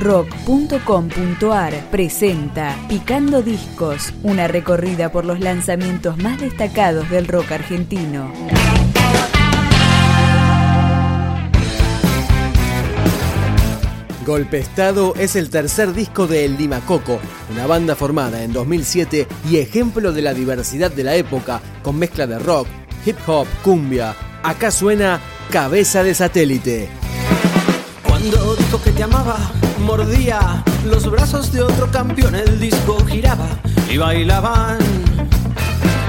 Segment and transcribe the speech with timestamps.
[0.00, 8.32] rock.com.ar presenta Picando Discos, una recorrida por los lanzamientos más destacados del rock argentino.
[14.24, 17.18] Golpestado es el tercer disco de El Limacoco,
[17.50, 22.26] una banda formada en 2007 y ejemplo de la diversidad de la época, con mezcla
[22.26, 22.68] de rock,
[23.04, 24.14] hip hop, cumbia.
[24.42, 25.20] Acá suena
[25.50, 26.99] Cabeza de Satélite.
[28.20, 29.38] Cuando dijo que te amaba,
[29.78, 33.46] mordía los brazos de otro campeón, el disco giraba
[33.90, 34.76] y bailaban.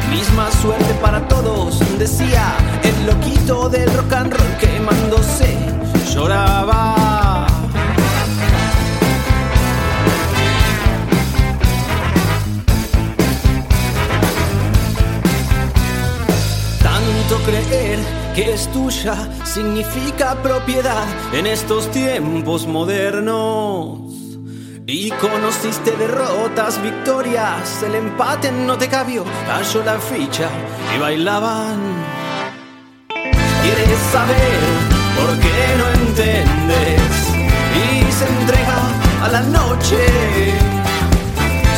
[0.09, 5.55] Misma suerte para todos, decía el loquito del rock and roll quemándose,
[6.13, 7.10] lloraba.
[17.31, 17.97] Tanto creer
[18.35, 24.01] que es tuya significa propiedad en estos tiempos modernos.
[24.85, 30.49] Y conociste derrotas, victorias, el empate no te cabió, cayó la ficha
[30.93, 31.79] y bailaban.
[33.07, 34.59] Quieres saber
[35.15, 37.01] por qué no entiendes
[37.79, 40.05] y se entrega a la noche.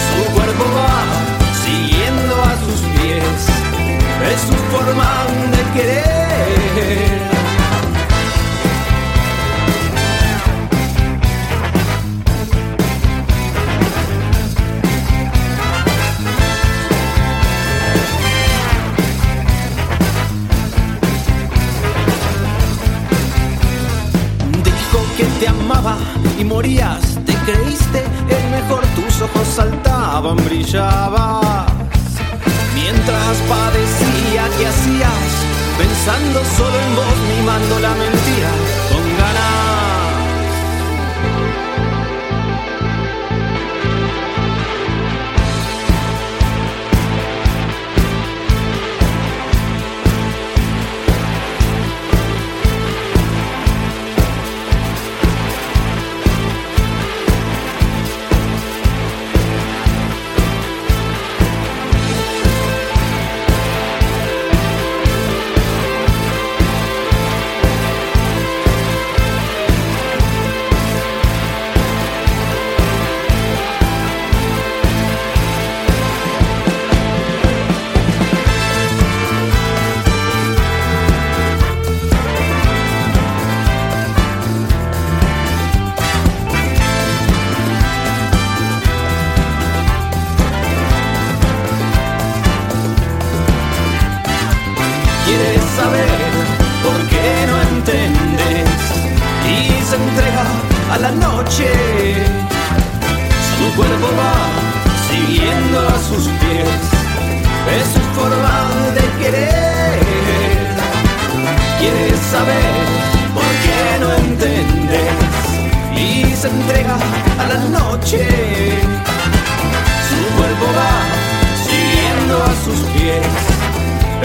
[0.09, 1.03] Su cuerpo va
[1.63, 5.12] siguiendo a sus pies, es su forma
[5.73, 6.13] querer.
[25.16, 31.67] Que y morías, te creíste el mejor, tus ojos saltaban, brillabas.
[32.73, 35.22] Mientras padecía, ¿qué hacías?
[35.77, 38.72] Pensando solo en vos, mimando la mentira
[101.45, 101.59] Su
[103.75, 104.35] cuerpo va
[105.09, 106.81] siguiendo a sus pies,
[107.75, 108.55] es su forma
[108.95, 109.99] de querer.
[111.79, 112.73] Quieres saber
[113.33, 115.13] por qué no entiendes
[115.95, 116.97] y se entrega
[117.39, 118.25] a la noche.
[120.09, 120.95] Su cuerpo va
[121.67, 123.53] siguiendo a sus pies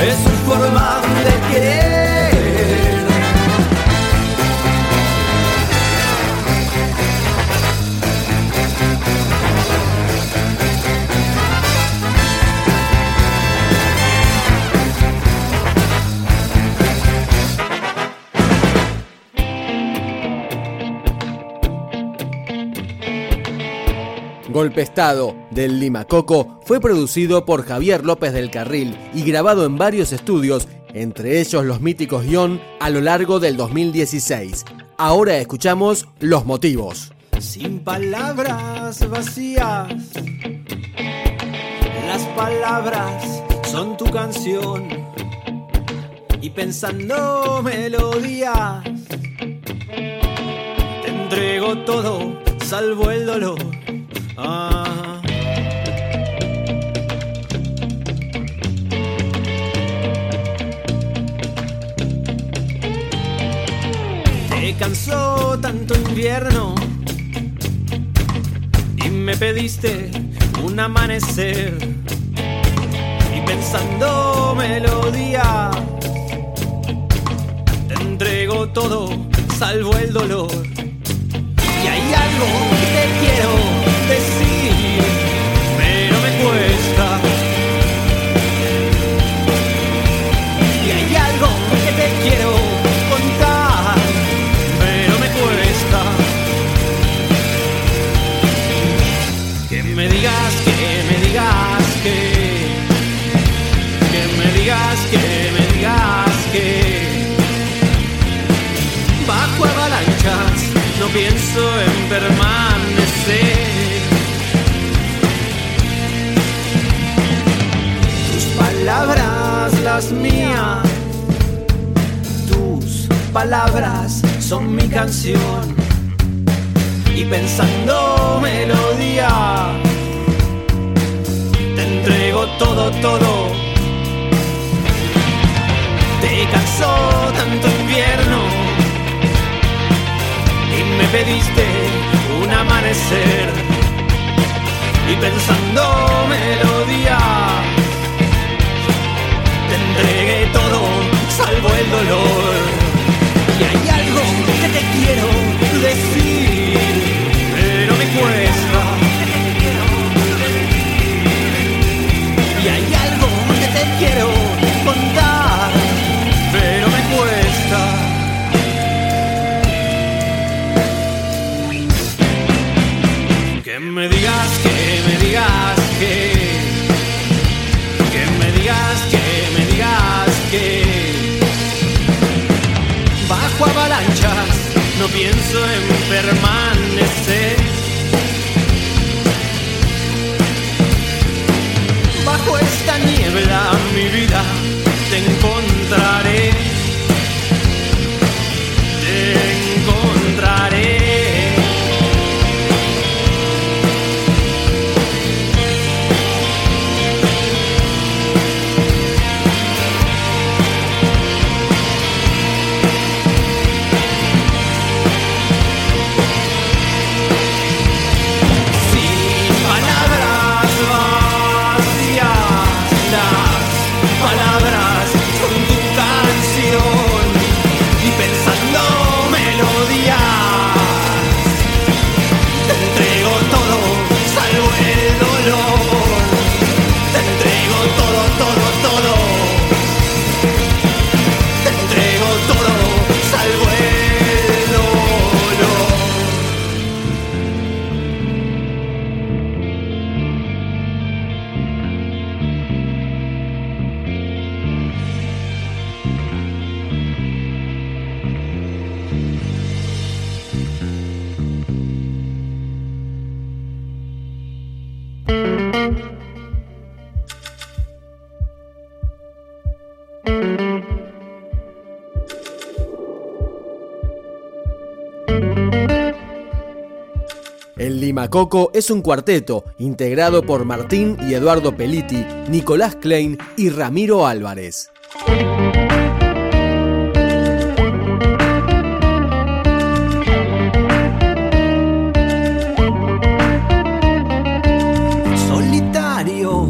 [0.01, 1.78] es su forma de querer.
[24.59, 30.67] Golpestado del Limacoco fue producido por Javier López del Carril y grabado en varios estudios,
[30.95, 34.65] entre ellos los míticos Ion, a lo largo del 2016.
[34.97, 37.13] Ahora escuchamos los motivos.
[37.39, 39.95] Sin palabras vacías,
[42.09, 44.89] las palabras son tu canción.
[46.41, 48.83] Y pensando melodías,
[51.01, 53.78] te entrego todo, salvo el dolor.
[54.41, 55.21] Ah.
[64.49, 66.77] Te cansó tanto invierno
[69.05, 70.09] y me pediste
[70.65, 71.77] un amanecer.
[73.37, 75.71] Y pensando melodía
[77.89, 80.53] te entrego todo salvo el dolor.
[81.83, 83.88] Y hay algo que te quiero
[119.99, 120.83] palabras, mías,
[122.49, 125.77] tus palabras son mi canción.
[127.17, 129.29] Y pensando melodía,
[131.75, 133.49] te entrego todo, todo.
[136.21, 138.69] Te cansó tanto invierno
[140.99, 141.67] me pediste
[142.43, 143.49] un amanecer
[145.11, 145.83] y pensando
[146.29, 147.58] melodía
[149.99, 150.81] entregué todo
[151.37, 152.55] salvo el dolor.
[153.59, 154.23] Y hay algo
[154.61, 155.27] que te quiero
[155.83, 156.79] decir
[157.55, 158.68] pero me cuesta
[278.31, 284.91] Coco es un cuarteto integrado por Martín y Eduardo Peliti, Nicolás Klein y Ramiro Álvarez.
[295.49, 296.69] Solitario,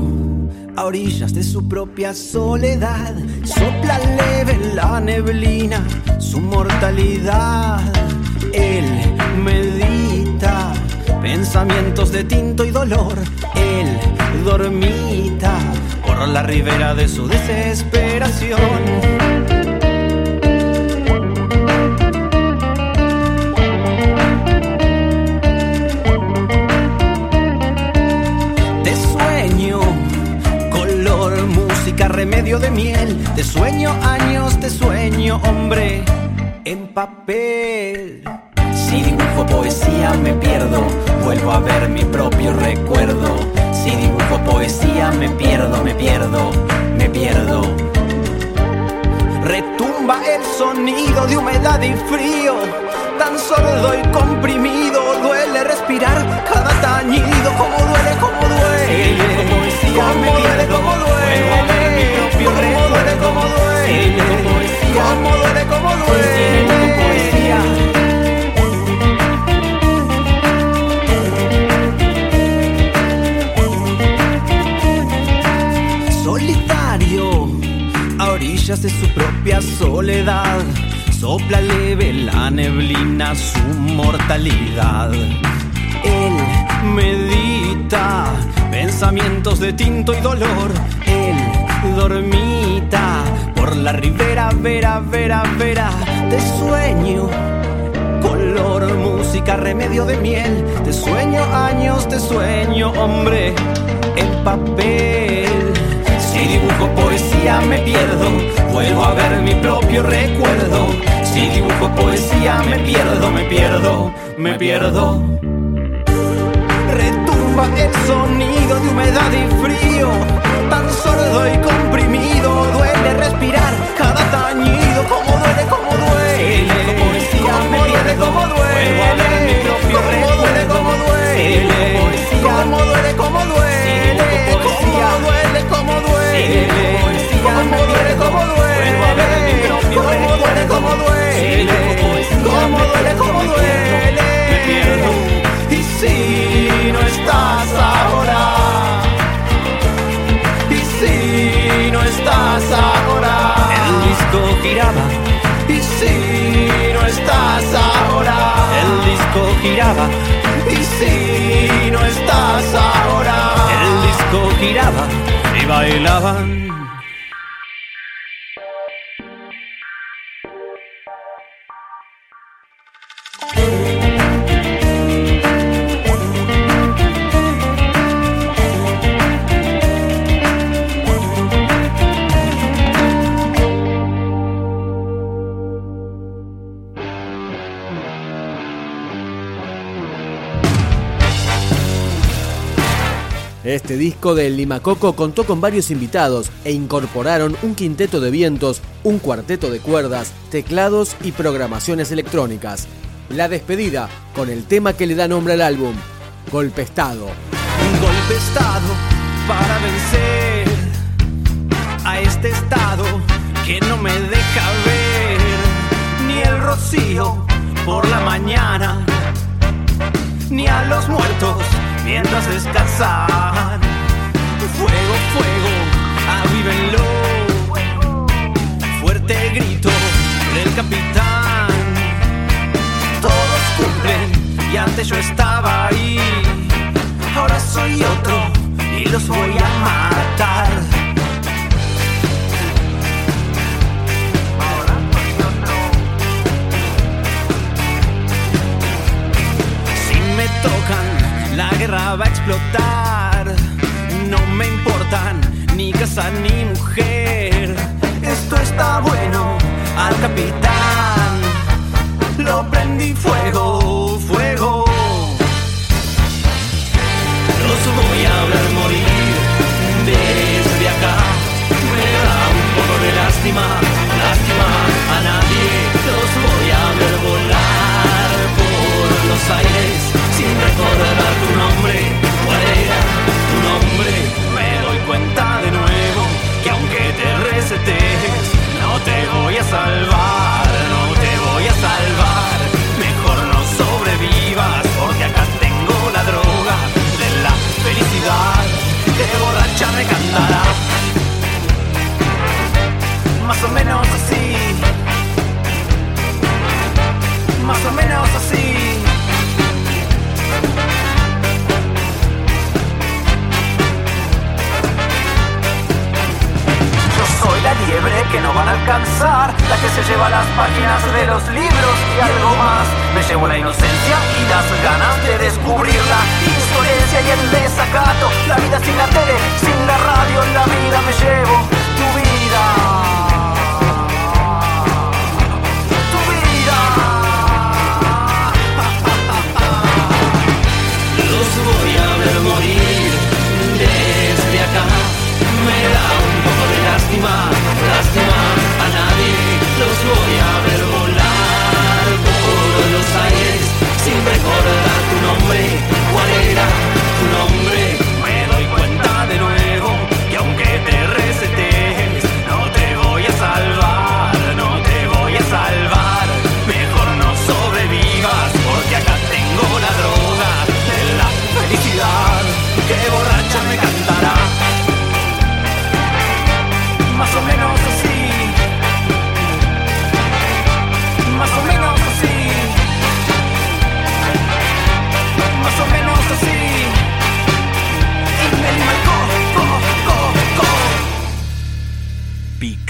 [0.77, 5.85] a orillas de su propia soledad, sopla leve la neblina,
[6.21, 7.81] su mortalidad.
[8.53, 8.85] Él
[9.43, 9.78] medita
[11.21, 13.15] pensamientos de tinto y dolor.
[13.55, 13.99] Él
[14.45, 15.59] dormita
[16.07, 18.61] por la ribera de su desesperación.
[28.85, 29.81] De sueño,
[30.71, 33.17] color, música, remedio de miel.
[33.35, 36.05] De sueño, años, de sueño, hombre,
[36.65, 38.25] en papel.
[39.39, 40.83] Dibujo poesía me pierdo,
[41.23, 43.37] vuelvo a ver mi propio recuerdo.
[43.73, 46.51] Si dibujo poesía me pierdo, me pierdo,
[46.97, 47.63] me pierdo.
[49.45, 52.57] Retumba el sonido de humedad y frío,
[53.17, 59.38] tan sordo y comprimido, duele respirar cada tañido, como duele, como duele.
[83.39, 83.61] Su
[83.95, 85.13] mortalidad.
[85.15, 86.33] Él
[86.95, 88.27] medita
[88.71, 90.71] pensamientos de tinto y dolor.
[91.07, 91.37] Él
[91.97, 93.23] dormita
[93.55, 95.91] por la ribera, vera, vera, vera
[96.31, 97.29] de sueño.
[98.23, 103.55] Color, música, remedio de miel, de sueño, años de sueño, hombre,
[104.17, 105.28] en papel.
[106.49, 108.31] Si dibujo poesía me pierdo,
[108.73, 110.89] vuelvo a ver mi propio recuerdo.
[111.23, 114.13] Si dibujo poesía me pierdo, me pierdo.
[114.15, 115.23] pierdo, me pierdo.
[116.95, 120.09] Retumba el sonido de humedad y frío,
[120.71, 128.47] tan sordo y comprimido, duele respirar cada tañido, como duele, como duele, como duele, como
[128.47, 129.08] duele,
[136.39, 138.95] duele, como duele, como duele,
[139.99, 141.69] como duele, como duele,
[142.45, 144.29] como duele, como duele,
[145.71, 148.43] y si no estás ahora,
[150.71, 153.35] y si no estás ahora,
[153.87, 155.05] el disco giraba,
[155.69, 156.15] y si
[156.95, 158.37] no estás ahora,
[158.83, 160.07] el disco giraba,
[160.71, 163.37] y si no estás ahora,
[163.83, 165.18] el disco giraba
[165.69, 166.68] bailaban.
[193.69, 199.19] Este disco del Limacoco contó con varios invitados e incorporaron un quinteto de vientos, un
[199.19, 202.89] cuarteto de cuerdas, teclados y programaciones electrónicas.
[203.29, 205.95] La despedida con el tema que le da nombre al álbum,
[206.51, 207.27] Golpe Estado.
[207.27, 208.89] Un golpe estado
[209.47, 210.69] para vencer
[212.07, 213.05] a este estado
[213.67, 217.45] que no me deja ver ni el rocío
[217.85, 219.05] por la mañana
[220.49, 221.63] ni a los muertos
[222.09, 223.81] mientras descansan.
[224.79, 225.73] Fuego, fuego,
[226.39, 227.07] avívenlo.
[229.01, 229.91] Fuerte grito
[230.55, 231.69] del capitán.
[233.21, 236.19] Todos cumplen y antes yo estaba ahí.
[237.37, 238.37] Ahora soy otro
[238.99, 240.28] y los voy a matar.
[251.91, 253.55] Va a explotar.
[254.29, 255.41] No me importan
[255.75, 257.75] ni casa ni mujer.
[258.23, 259.57] Esto está bueno
[259.97, 261.41] al capitán.
[262.39, 264.85] Lo prendí fuego, fuego.
[267.69, 269.35] Los voy a ver morir
[270.05, 271.17] desde acá.
[271.95, 273.88] Me da un poco de lástima
[318.81, 322.87] alcanzar, la que se lleva las páginas de los libros y algo más.
[323.15, 328.27] Me llevo la inocencia y las ganas de descubrir la insolencia y el desacato.
[328.47, 331.57] La vida sin la tele, sin la radio, la vida me llevo
[331.99, 332.65] tu vida.
[336.13, 336.79] Tu vida.
[341.33, 343.11] Los voy a ver morir
[343.83, 344.87] desde acá.
[345.67, 347.49] Me da un poco de lástima